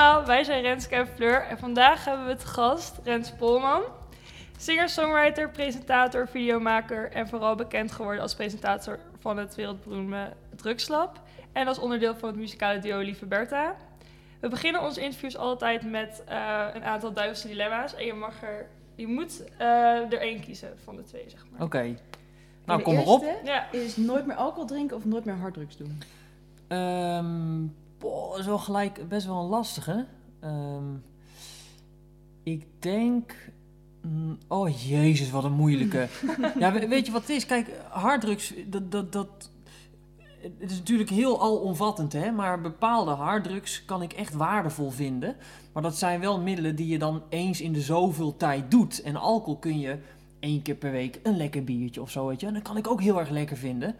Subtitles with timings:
[0.00, 3.82] allemaal, wij zijn Renske en Fleur en vandaag hebben we het gast Rens Polman.
[4.56, 11.20] Singer-songwriter, presentator, videomaker en vooral bekend geworden als presentator van het wereldberoemde Drugslab
[11.52, 13.76] en als onderdeel van het muzikale duo Lieve Bertha.
[14.40, 18.66] We beginnen onze interviews altijd met eh, een aantal duivelse dilemma's en je mag er,
[18.94, 19.66] je moet eh,
[20.12, 21.62] er één kiezen van de twee, zeg maar.
[21.62, 21.96] Oké.
[22.64, 23.24] Nou, de kom maar op.
[23.44, 26.02] Ja, is nooit meer alcohol drinken of nooit meer harddrugs doen.
[26.68, 30.06] Ehm boah, dat is wel gelijk best wel een lastige.
[30.40, 30.94] Ehm,
[32.42, 33.34] ik denk...
[34.02, 36.08] mm, Oh jezus, wat een moeilijke.
[36.58, 37.46] ja, we- weet je wat het is?
[37.46, 39.50] Kijk, harddrugs, dat, dat, dat,
[40.58, 42.30] het is natuurlijk heel alomvattend, hè?
[42.30, 45.36] maar bepaalde harddrugs kan ik echt waardevol vinden.
[45.72, 49.02] Maar dat zijn wel middelen die je dan eens in de zoveel tijd doet.
[49.02, 49.98] En alcohol kun je
[50.40, 52.46] één keer per week een lekker biertje of zo, weet je.
[52.46, 53.94] En dat kan ik ook heel erg lekker vinden.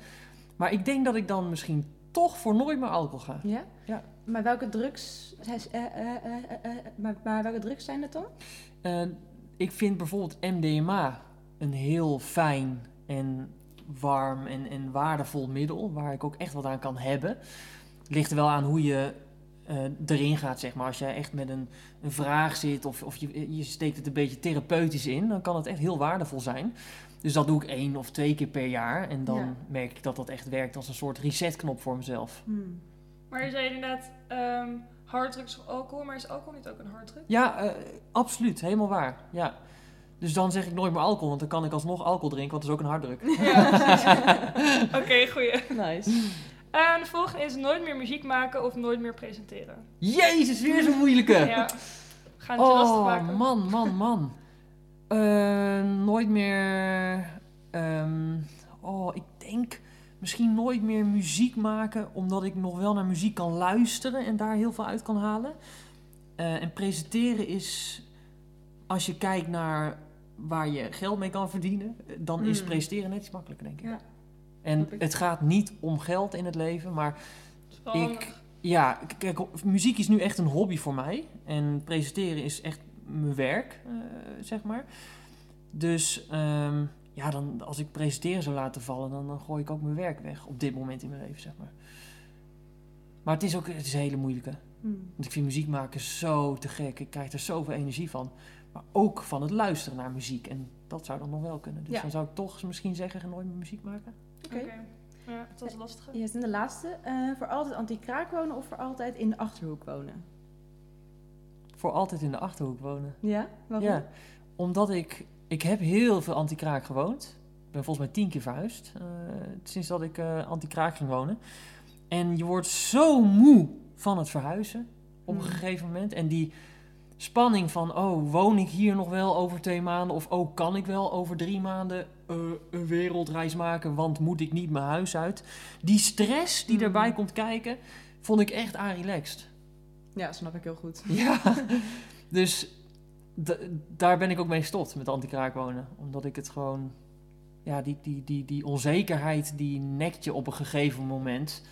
[0.56, 3.41] Maar ik denk dat ik dan misschien toch voor nooit meer alcohol ga.
[3.42, 3.64] Ja?
[3.84, 4.02] Ja.
[4.24, 6.24] Maar welke drugs, eh, eh,
[6.62, 8.24] eh, maar, maar welke drugs zijn het dan?
[9.57, 11.23] Ik vind bijvoorbeeld MDMA
[11.59, 13.54] een heel fijn en
[14.01, 17.38] warm en, en waardevol middel, waar ik ook echt wat aan kan hebben.
[17.98, 19.15] Het ligt er wel aan hoe je
[20.07, 20.87] erin gaat, zeg maar.
[20.87, 21.68] Als jij echt met een,
[22.02, 25.57] een vraag zit of, of je, je steekt het een beetje therapeutisch in, dan kan
[25.57, 26.74] het echt heel waardevol zijn.
[27.21, 29.54] Dus dat doe ik één of twee keer per jaar en dan Ja.
[29.68, 32.43] merk ik dat dat echt werkt als een soort resetknop voor mezelf.
[32.45, 32.80] Hmm.
[33.29, 34.68] maar je zei inderdaad ehm
[35.10, 37.23] harddrugs of alcohol, maar is alcohol niet ook een harddruk?
[37.26, 37.71] Ja, eh,
[38.13, 38.60] absoluut.
[38.60, 39.16] Helemaal waar.
[39.30, 39.54] Ja.
[40.18, 42.63] Dus dan zeg ik nooit meer alcohol, want dan kan ik alsnog alcohol drinken, want
[42.63, 43.21] dat is ook een harddruk.
[43.41, 45.52] Ja, Oké, goeie.
[45.68, 46.10] Nice.
[46.71, 49.85] En de volgende is nooit meer muziek maken of nooit meer presenteren.
[49.98, 51.32] Jezus, weer zo'n moeilijke.
[51.32, 51.68] Ja,
[52.37, 53.35] gaan het je lastig oh, maken.
[53.35, 54.32] man, man, man.
[55.15, 57.25] Eh, nooit meer...
[57.71, 58.37] ehm,
[58.80, 59.80] oh, ik denk
[60.19, 64.55] misschien nooit meer muziek maken, omdat ik nog wel naar muziek kan luisteren en daar
[64.55, 65.53] heel veel uit kan halen.
[66.37, 68.03] Eh, en presenteren is,
[68.87, 69.99] als je kijkt naar
[70.37, 72.66] waar je geld mee kan verdienen, eh, dan is Mm.
[72.66, 73.87] presenteren net iets makkelijker, denk ik.
[73.87, 73.99] Ja.
[74.62, 75.00] En ik.
[75.03, 77.19] het gaat niet om geld in het leven, maar
[77.93, 81.25] ik- ja, kijk, muziek is nu echt een hobby voor mij.
[81.44, 82.81] En presenteren is echt
[83.12, 83.93] mijn werk, eh,
[84.41, 84.84] zeg maar.
[85.71, 89.82] Dus ehm, ja, dan, als ik presenteren zou laten vallen, dan, dan gooi ik ook
[89.82, 91.72] mijn werk weg op dit moment in mijn leven, zeg maar.
[93.22, 94.53] Maar het is ook het is een hele moeilijke.
[94.81, 95.10] Hmm.
[95.15, 97.00] Want ik vind muziek maken zo te gek.
[97.00, 98.31] Ik krijg er zoveel energie van.
[98.72, 100.47] Maar ook van het luisteren naar muziek.
[100.47, 101.84] En dat zou dan nog wel kunnen.
[101.84, 102.00] Dus Ja.
[102.00, 104.15] dan zou ik toch misschien zeggen, ga nooit meer muziek maken.
[104.44, 104.62] Oké.
[105.26, 106.09] Ja, dat is lastig.
[106.12, 106.88] Yes, en de laatste.
[107.03, 110.25] eh, voor altijd anti-kraak wonen of voor altijd in de Achterhoek wonen?
[111.80, 113.14] Voor altijd in de Achterhoek wonen.
[113.20, 113.48] Ja?
[113.66, 113.88] Waarom?
[113.88, 114.04] Ja,
[114.56, 115.26] omdat ik...
[115.48, 117.36] Ik heb heel veel anti-kraak gewoond.
[117.66, 118.92] Ik ben volgens mij tien keer verhuisd.
[118.96, 119.02] eh,
[119.64, 121.38] sinds dat ik eh, anti-kraak ging wonen.
[122.08, 124.88] En je wordt zo moe van het verhuizen.
[125.24, 125.50] Op een Hmm.
[125.50, 126.12] gegeven moment.
[126.12, 126.52] En die
[127.16, 127.96] spanning van...
[127.96, 130.16] Oh, woon ik hier nog wel over twee maanden?
[130.16, 132.36] Of oh, kan ik wel over drie maanden eh,
[132.70, 133.94] een wereldreis maken?
[133.94, 135.44] Want moet ik niet mijn huis uit?
[135.82, 136.84] Die stress die Hmm.
[136.84, 137.76] erbij komt kijken...
[138.22, 139.48] Vond ik echt relaxed.
[140.15, 141.03] Ja, snap ik heel goed.
[141.25, 141.41] Ja,
[142.28, 142.69] dus
[143.44, 143.59] d-
[143.97, 145.88] daar ben ik ook mee gestopt met anti-kraak wonen.
[145.97, 146.93] Omdat ik het gewoon...
[147.62, 151.62] Ja, die, die, die, die onzekerheid die nekt je op een gegeven moment.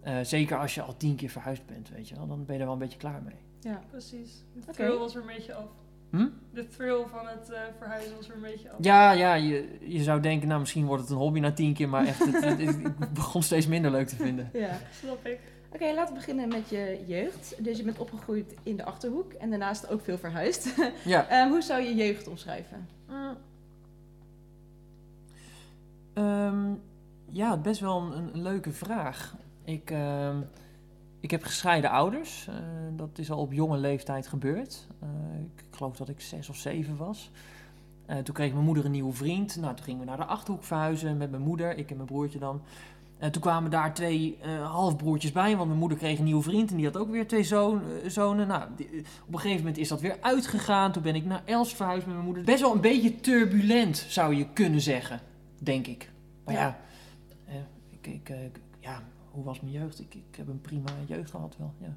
[0.00, 2.26] Eh, zeker als je al tien keer verhuisd bent, weet je wel.
[2.26, 3.34] Dan ben je er wel een beetje klaar mee.
[3.60, 3.80] Ja.
[3.90, 4.44] Precies.
[4.54, 5.68] De thrill was er een beetje af.
[6.10, 6.26] Hm?
[6.52, 8.76] De thrill van het eh, verhuizen was er een beetje af.
[8.80, 11.88] Ja, ja je, je zou denken, nou misschien wordt het een hobby na tien keer.
[11.88, 14.50] Maar echt, het, het- ik begon steeds minder leuk te vinden.
[14.52, 14.78] ja.
[15.00, 15.40] Snap ik.
[15.74, 17.54] Oké, laten we beginnen met je jeugd.
[17.58, 20.74] Dus je bent opgegroeid in de Achterhoek en daarnaast ook veel verhuisd.
[21.04, 21.28] Ja.
[21.28, 22.88] Eh, hoe zou je jeugd omschrijven?
[23.08, 23.36] Mm.
[26.12, 26.74] Ehm,
[27.30, 29.36] ja, best wel een, een leuke vraag.
[29.64, 30.40] Ik, ehm,
[31.20, 32.46] ik heb gescheiden ouders.
[32.48, 32.54] Eh,
[32.96, 34.86] dat is al op jonge leeftijd gebeurd.
[35.00, 35.08] Eh,
[35.56, 37.30] ik geloof dat ik zes of zeven was.
[38.06, 39.56] Eh, toen kreeg mijn moeder een nieuwe vriend.
[39.56, 41.78] Nou, toen gingen we naar de Achterhoek verhuizen met mijn moeder.
[41.78, 42.62] Ik en mijn broertje dan.
[43.24, 46.70] En toen kwamen daar twee eh, halfbroertjes bij, want mijn moeder kreeg een nieuwe vriend
[46.70, 48.46] en die had ook weer twee zoon, eh, zonen.
[48.46, 50.92] Nou, die- eh, op een gegeven moment is dat weer uitgegaan.
[50.92, 52.44] Toen ben ik naar Els verhuisd met mijn moeder.
[52.44, 55.20] Best wel een beetje turbulent, zou je kunnen zeggen,
[55.58, 56.10] denk ik.
[56.44, 56.78] Maar ja, Ja.
[57.46, 57.54] eh,
[57.90, 60.00] ik, ik, eh, ik- ja hoe was mijn jeugd?
[60.00, 61.94] Ik, ik heb een prima jeugd gehad wel, ja.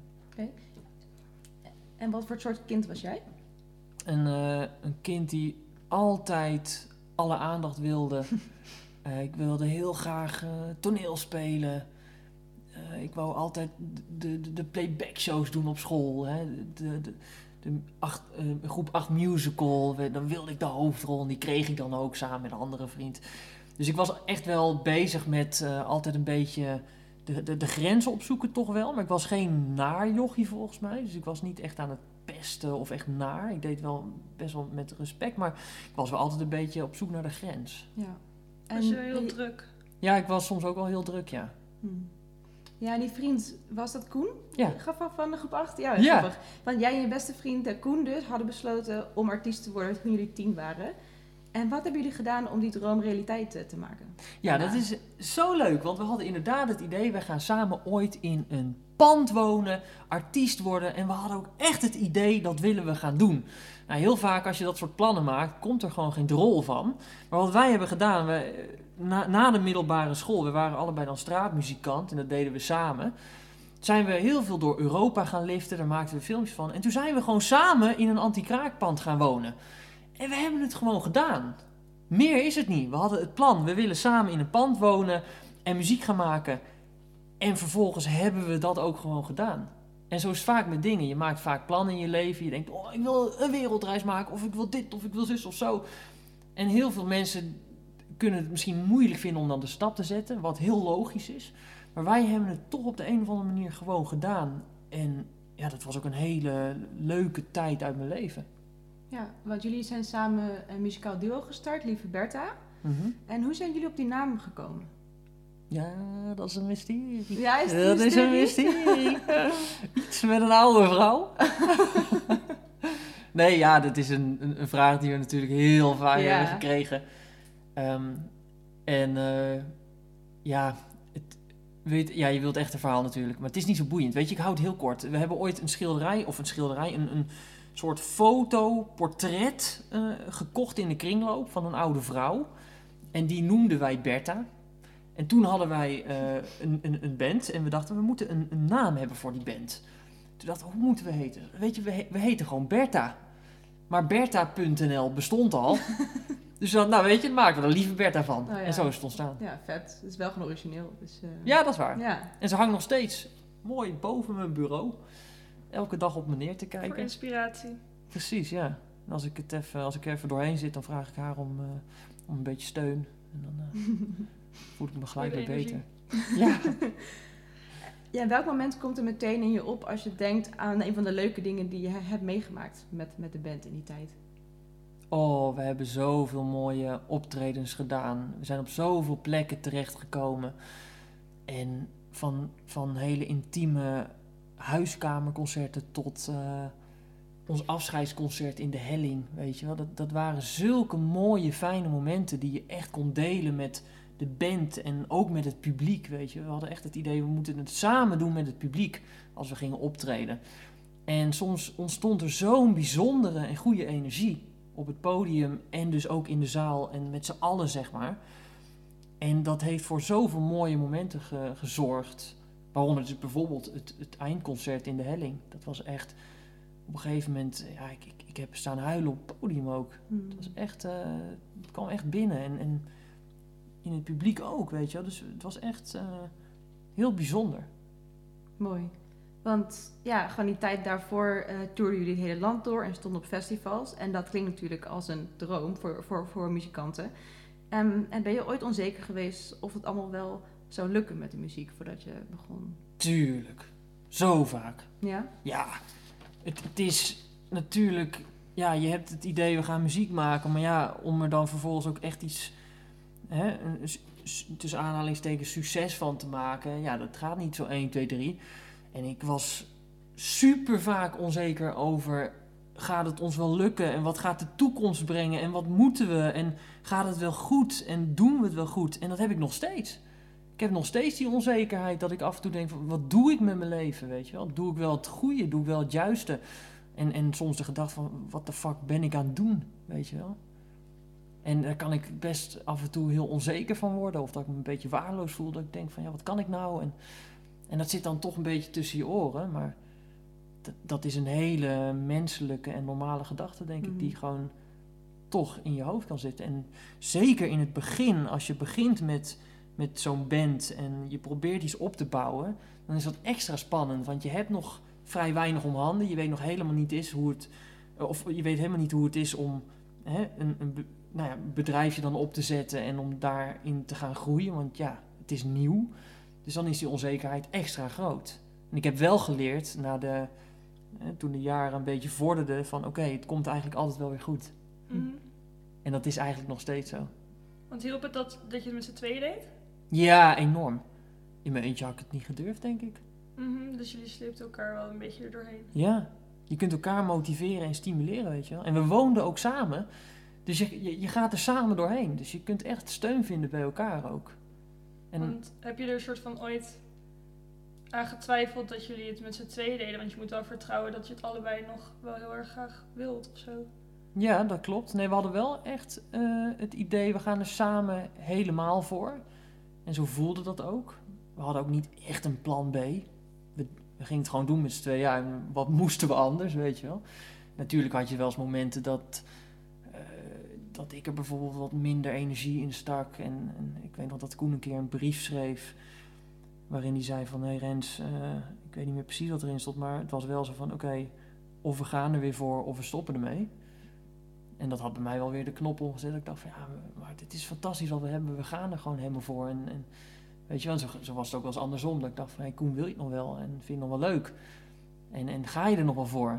[1.96, 3.22] En wat voor soort kind was jij?
[4.04, 8.22] Een, eh, een kind die altijd alle aandacht wilde.
[9.08, 10.50] Eh, ik wilde heel graag eh,
[10.80, 11.86] toneel spelen.
[12.72, 13.70] Eh, ik wou altijd
[14.18, 16.26] de, de, de playback shows doen op school.
[16.26, 16.46] Hè.
[16.74, 17.14] De, de,
[17.60, 18.22] de acht,
[18.66, 19.96] groep 8 musical.
[20.12, 22.86] Dan wilde ik de hoofdrol en die kreeg ik dan ook samen met een andere
[22.86, 23.20] vriend.
[23.76, 26.80] Dus ik was echt wel bezig met altijd een beetje
[27.24, 28.92] de, de, de grenzen opzoeken toch wel.
[28.92, 31.02] Maar ik was geen naar jochie volgens mij.
[31.02, 33.52] Dus ik was niet echt aan het pesten of echt naar.
[33.52, 35.36] Ik deed wel best wel met respect.
[35.36, 35.52] Maar
[35.88, 37.88] ik was wel altijd een beetje op zoek naar de grens.
[37.94, 38.16] Ja.
[38.68, 39.66] Was je heel die- druk?
[39.98, 41.54] Ja, ik was soms ook wel heel druk, ja.
[41.80, 41.86] Hm.
[42.78, 44.28] Ja, en die vriend, was dat Koen?
[44.52, 44.68] Ja.
[44.78, 45.78] Gaf van, van de groep 8?
[45.78, 46.18] Ja, Ja.
[46.18, 46.38] grappig.
[46.64, 50.00] Want jij en je beste vriend eh, Koen dus hadden besloten om artiest te worden
[50.02, 50.92] toen jullie tien waren.
[51.58, 54.14] En wat hebben jullie gedaan om die droom realiteit eh, te maken?
[54.40, 54.96] Ja, dat is
[55.34, 59.30] zo leuk, want we hadden inderdaad het idee, we gaan samen ooit in een pand
[59.30, 60.94] wonen, artiest worden.
[60.94, 63.44] En we hadden ook echt het idee, dat willen we gaan doen.
[63.86, 66.96] Nou, heel vaak als je dat soort plannen maakt, komt er gewoon geen drol van.
[67.28, 71.16] Maar wat wij hebben gedaan, we, na, na de middelbare school, we waren allebei dan
[71.16, 73.14] straatmuzikant en dat deden we samen.
[73.80, 76.72] Zijn we heel veel door Europa gaan liften, daar maakten we filmpjes van.
[76.72, 79.54] En toen zijn we gewoon samen in een anti-kraakpand gaan wonen.
[80.18, 81.56] En we hebben het gewoon gedaan.
[82.06, 82.90] Meer is het niet.
[82.90, 83.64] We hadden het plan.
[83.64, 85.22] We willen samen in een pand wonen
[85.62, 86.60] en muziek gaan maken.
[87.38, 89.68] En vervolgens hebben we dat ook gewoon gedaan.
[90.08, 91.06] En zo is het vaak met dingen.
[91.06, 92.44] Je maakt vaak plannen in je leven.
[92.44, 94.32] Je denkt, oh, ik wil een wereldreis maken.
[94.32, 95.84] Of ik wil dit, of ik wil zus of zo.
[96.54, 97.60] En heel veel mensen
[98.16, 100.40] kunnen het misschien moeilijk vinden om dan de stap te zetten.
[100.40, 101.52] Wat heel logisch is.
[101.92, 104.62] Maar wij hebben het toch op de een of andere manier gewoon gedaan.
[104.88, 108.46] En ja, dat was ook een hele leuke tijd uit mijn leven.
[109.08, 112.56] Ja, want jullie zijn samen een muzikaal duo gestart, Lieve Bertha.
[112.80, 113.08] Mhm.
[113.26, 114.86] En hoe zijn jullie op die naam gekomen?
[115.68, 115.92] Ja,
[116.34, 117.24] dat is een mysterie.
[117.28, 119.18] Ja, is dat is een mysterie?
[120.06, 121.32] Iets met een oude vrouw.
[123.32, 126.24] nee, ja, dat is een, een, een vraag die we natuurlijk heel vaak Ja.
[126.24, 127.02] hebben gekregen.
[127.74, 128.14] Ehm,
[128.84, 129.62] en eh,
[130.42, 130.76] ja,
[131.12, 131.36] het,
[131.82, 133.38] weet, ja, je wilt echt een verhaal natuurlijk.
[133.38, 134.14] Maar het is niet zo boeiend.
[134.14, 135.10] Weet je, ik hou het heel kort.
[135.10, 137.26] We hebben ooit een schilderij, of een schilderij, een, een
[137.78, 142.46] soort fotoportret eh gekocht in de kringloop van een oude vrouw.
[143.10, 144.44] En die noemden wij Bertha.
[145.14, 148.46] En toen hadden wij eh, een, een, een band en we dachten, we moeten een,
[148.50, 149.82] een naam hebben voor die band.
[150.36, 151.42] Toen dachten we, hoe moeten we heten?
[151.58, 153.16] Weet je, we, he- we heten gewoon Bertha.
[153.86, 155.76] Maar Bertha.nl bestond al.
[156.58, 158.42] dus dan, nou weet je, daar maken we er lieve Bertha van.
[158.42, 158.60] Oh ja.
[158.62, 159.36] En zo is het ontstaan.
[159.40, 159.98] Ja, vet.
[160.02, 160.92] Het is wel gewoon origineel.
[161.00, 161.98] Dus, eh, Ja, dat is waar.
[161.98, 163.28] Ja, En ze hangt nog steeds
[163.62, 164.92] mooi boven mijn bureau.
[165.70, 166.98] Elke dag op me neer te Voor kijken.
[166.98, 167.76] inspiratie.
[168.08, 168.78] Precies, ja.
[169.06, 171.36] En als ik, het even, als ik er even doorheen zit, dan vraag ik haar
[171.36, 171.64] om, eh,
[172.26, 173.06] om een beetje steun.
[173.32, 173.80] En dan eh,
[174.76, 175.80] voel ik me gelijk weer beter.
[176.36, 176.58] Ja.
[178.10, 180.94] Ja, en welk moment komt er meteen in je op als je denkt aan een
[180.94, 183.82] van de leuke dingen die je he- hebt meegemaakt met, met de band in die
[183.82, 184.14] tijd?
[185.08, 188.34] Oh, we hebben zoveel mooie optredens gedaan.
[188.38, 190.54] We zijn op zoveel plekken terechtgekomen.
[191.44, 194.06] En van, van hele intieme
[194.58, 196.64] huiskamerconcerten tot eh,
[197.46, 199.24] ons afscheidsconcert in de Helling.
[199.34, 203.56] Weet je wel, dat, dat waren zulke mooie, fijne momenten die je echt kon delen
[203.56, 203.84] met
[204.16, 206.06] de band en ook met het publiek.
[206.06, 209.02] Weet je, we hadden echt het idee, we moeten het samen doen met het publiek
[209.34, 210.38] als we gingen optreden.
[211.04, 214.42] En soms ontstond er zo'n bijzondere en goede energie
[214.74, 218.18] op het podium en dus ook in de zaal en met z'n allen, zeg maar.
[219.18, 222.36] En dat heeft voor zoveel mooie momenten ge- gezorgd.
[222.78, 225.38] Waaronder dus bijvoorbeeld het, het eindconcert in de Helling.
[225.48, 226.14] Dat was echt
[226.86, 229.92] op een gegeven moment, ja, ik, ik, ik heb staan huilen op het podium ook.
[230.28, 230.92] Het was echt, eh,
[231.60, 232.88] het kwam echt binnen en, en
[233.82, 235.06] in het publiek ook, weet je wel.
[235.06, 236.02] Dus het was echt eh,
[236.94, 237.66] heel bijzonder.
[238.56, 238.88] Mooi.
[239.42, 243.20] Want ja, gewoon die tijd daarvoor eh toerden jullie het hele land door en stonden
[243.20, 243.94] op festivals.
[243.94, 247.10] En dat klinkt natuurlijk als een droom voor, voor, voor muzikanten.
[247.68, 251.36] Ehm, en ben je ooit onzeker geweest of het allemaal wel zou lukken met de
[251.36, 252.76] muziek voordat je begon?
[252.96, 253.68] Tuurlijk.
[254.08, 254.84] Zo vaak.
[254.98, 255.28] Ja?
[255.42, 255.66] Ja,
[256.42, 258.24] het, het is natuurlijk...
[258.54, 260.52] Ja, je hebt het idee, we gaan muziek maken.
[260.52, 262.52] Maar ja, om er dan vervolgens ook echt iets...
[263.28, 263.88] Hè, een,
[264.56, 266.80] tussen aanhalingstekens succes van te maken.
[266.80, 268.38] Ja, dat gaat niet zo 1, 2, 3.
[268.92, 269.66] En ik was
[270.14, 272.32] super vaak onzeker over...
[272.74, 273.92] Gaat het ons wel lukken?
[273.92, 275.40] En wat gaat de toekomst brengen?
[275.40, 276.28] En wat moeten we?
[276.28, 277.84] En gaat het wel goed?
[277.84, 278.98] En doen we het wel goed?
[278.98, 280.00] En dat heb ik nog steeds.
[280.58, 282.86] Ik heb nog steeds die onzekerheid dat ik af en toe denk van...
[282.86, 284.50] Wat doe ik met mijn leven, weet je wel?
[284.54, 285.48] Doe ik wel het goede?
[285.48, 286.38] Doe ik wel het juiste?
[286.94, 288.10] En, en soms de gedachte van...
[288.30, 290.36] Wat de fuck ben ik aan het doen, weet je wel?
[291.42, 294.22] En daar kan ik best af en toe heel onzeker van worden.
[294.22, 295.50] Of dat ik me een beetje waardeloos voel.
[295.50, 296.82] Dat ik denk van, ja, wat kan ik nou?
[296.82, 296.94] En,
[297.68, 299.50] en dat zit dan toch een beetje tussen je oren.
[299.50, 299.76] Maar
[300.62, 303.92] dat, dat is een hele menselijke en normale gedachte, denk Mhm.
[303.92, 303.98] ik.
[303.98, 304.50] Die gewoon
[305.28, 306.44] toch in je hoofd kan zitten.
[306.44, 306.66] En
[306.98, 309.38] zeker in het begin, als je begint met,
[309.78, 312.56] met zo'n band en je probeert iets op te bouwen,
[312.86, 314.06] dan is dat extra spannend.
[314.06, 316.08] Want je hebt nog vrij weinig om handen.
[316.08, 317.48] Je weet nog helemaal niet is hoe het.
[317.98, 319.62] Of je weet helemaal niet hoe het is om
[320.02, 324.14] hè, een, een nou ja, bedrijfje dan op te zetten en om daarin te gaan
[324.14, 324.54] groeien.
[324.54, 325.88] Want ja, het is nieuw.
[326.44, 328.40] Dus dan is die onzekerheid extra groot.
[328.70, 330.26] En ik heb wel geleerd, na de,
[330.98, 334.20] eh, toen de jaren een beetje vorderden, van oké, het komt eigenlijk altijd wel weer
[334.20, 334.52] goed.
[334.86, 335.08] Mhm.
[335.82, 337.08] En dat is eigenlijk nog steeds zo.
[337.68, 339.48] Want hielp het dat, dat je het met z'n tweeën deed?
[339.88, 340.82] Ja, enorm.
[341.42, 343.00] In mijn eentje had ik het niet gedurfd, denk ik.
[343.34, 345.64] Mhm, Dus jullie sleepten elkaar wel een beetje er doorheen.
[345.70, 346.10] Ja,
[346.44, 348.64] je kunt elkaar motiveren en stimuleren, weet je wel.
[348.64, 349.86] En we woonden ook samen.
[350.44, 352.16] Dus je, je, je gaat er samen doorheen.
[352.16, 354.30] Dus je kunt echt steun vinden bij elkaar ook.
[355.10, 356.78] En Want heb je er een soort van ooit
[357.90, 359.98] aan getwijfeld dat jullie het met z'n tweeën deden?
[359.98, 363.30] Want je moet wel vertrouwen dat je het allebei nog wel heel erg graag wilt
[363.32, 363.50] of zo.
[364.12, 364.94] ja, dat klopt.
[364.94, 366.20] Nee, we hadden wel echt eh,
[366.56, 369.18] het idee, we gaan er samen helemaal voor.
[369.88, 370.98] En zo voelde dat ook.
[371.34, 372.76] We hadden ook niet echt een plan B.
[373.54, 373.66] We,
[373.98, 374.98] gingen het gewoon doen met z'n tweeën.
[374.98, 377.02] Ja, en wat moesten we anders, weet je wel.
[377.54, 379.22] Natuurlijk had je wel eens momenten dat,
[379.90, 380.00] eh,
[380.70, 383.16] dat ik er bijvoorbeeld wat minder energie in stak.
[383.16, 385.74] En, en ik weet nog dat Koen een keer een brief schreef.
[386.66, 388.36] Waarin hij zei van, hé hey Rens, eh,
[388.68, 389.76] ik weet niet meer precies wat erin stond.
[389.76, 391.06] Maar het was wel zo van, oké,
[391.60, 393.48] of we gaan er weer voor of we stoppen ermee.
[394.58, 396.14] En dat had bij mij wel weer de knop omgezet.
[396.14, 396.66] Ik dacht van, ja,
[397.00, 398.36] maar dit is fantastisch wat we hebben.
[398.36, 399.48] We gaan er gewoon helemaal voor.
[399.48, 399.84] En, en
[400.46, 402.00] weet je wel, zo, zo was het ook wel eens andersom.
[402.00, 403.36] Dat ik dacht van, hé Koen, wil je het nog wel?
[403.38, 404.32] En vind je het nog wel leuk?
[405.10, 406.30] En, en ga je er nog wel voor?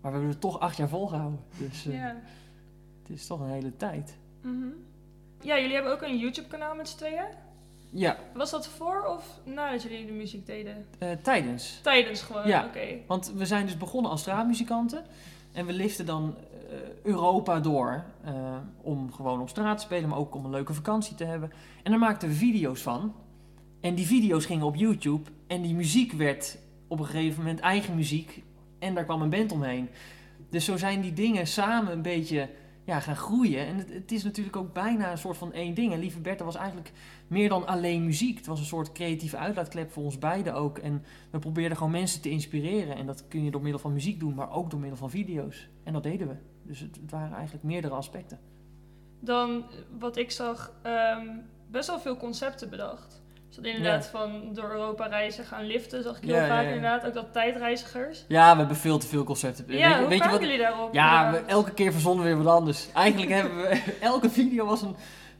[0.00, 1.40] Maar we hebben het toch acht jaar volgehouden.
[1.58, 2.16] Dus eh, Ja.
[3.02, 4.16] het is toch een hele tijd.
[4.42, 4.66] Mhm.
[5.40, 7.24] Ja, jullie hebben ook een YouTube-kanaal met z'n tweeën.
[7.90, 10.86] Ja, Was dat voor of nadat jullie de muziek deden?
[10.98, 11.80] eh, tijdens.
[11.82, 12.64] Tijdens gewoon, Ja.
[12.66, 12.86] oké.
[13.06, 15.04] Want we zijn dus begonnen als straatmuzikanten.
[15.52, 16.34] En we liften dan
[17.02, 18.04] Europa door.
[18.24, 21.52] eh, om gewoon op straat te spelen, maar ook om een leuke vakantie te hebben.
[21.82, 23.14] En daar maakten we video's van.
[23.80, 25.30] En die video's gingen op YouTube.
[25.46, 28.42] En die muziek werd op een gegeven moment eigen muziek.
[28.78, 29.88] En daar kwam een band omheen.
[30.50, 32.48] Dus zo zijn die dingen samen een beetje
[32.84, 33.66] ja, gaan groeien.
[33.66, 35.92] En het, het is natuurlijk ook bijna een soort van één ding.
[35.92, 36.92] En Lieve Bertha was eigenlijk
[37.26, 38.36] meer dan alleen muziek.
[38.36, 40.78] Het was een soort creatieve uitlaatklep voor ons beiden ook.
[40.78, 42.96] En we probeerden gewoon mensen te inspireren.
[42.96, 45.68] En dat kun je door middel van muziek doen, maar ook door middel van video's.
[45.82, 46.53] En dat deden we.
[46.66, 48.38] Dus het, het waren eigenlijk meerdere aspecten.
[49.20, 49.64] Dan,
[49.98, 51.26] wat ik zag, ehm,
[51.70, 53.22] best wel veel concepten bedacht.
[53.48, 56.68] Dus dat inderdaad van door Europa reizen gaan liften, zag ik heel Ja, vaak ja.
[56.68, 57.06] inderdaad.
[57.06, 58.24] Ook dat tijdreizigers.
[58.28, 59.64] Ja, we hebben veel te veel concepten.
[59.68, 60.40] Ja, weet, hoe weet je wat?
[60.40, 60.94] jullie daarop?
[60.94, 62.88] Ja, we, elke keer verzonnen we weer wat anders.
[62.92, 63.96] Eigenlijk hebben we...
[64.00, 64.96] Elke video was een,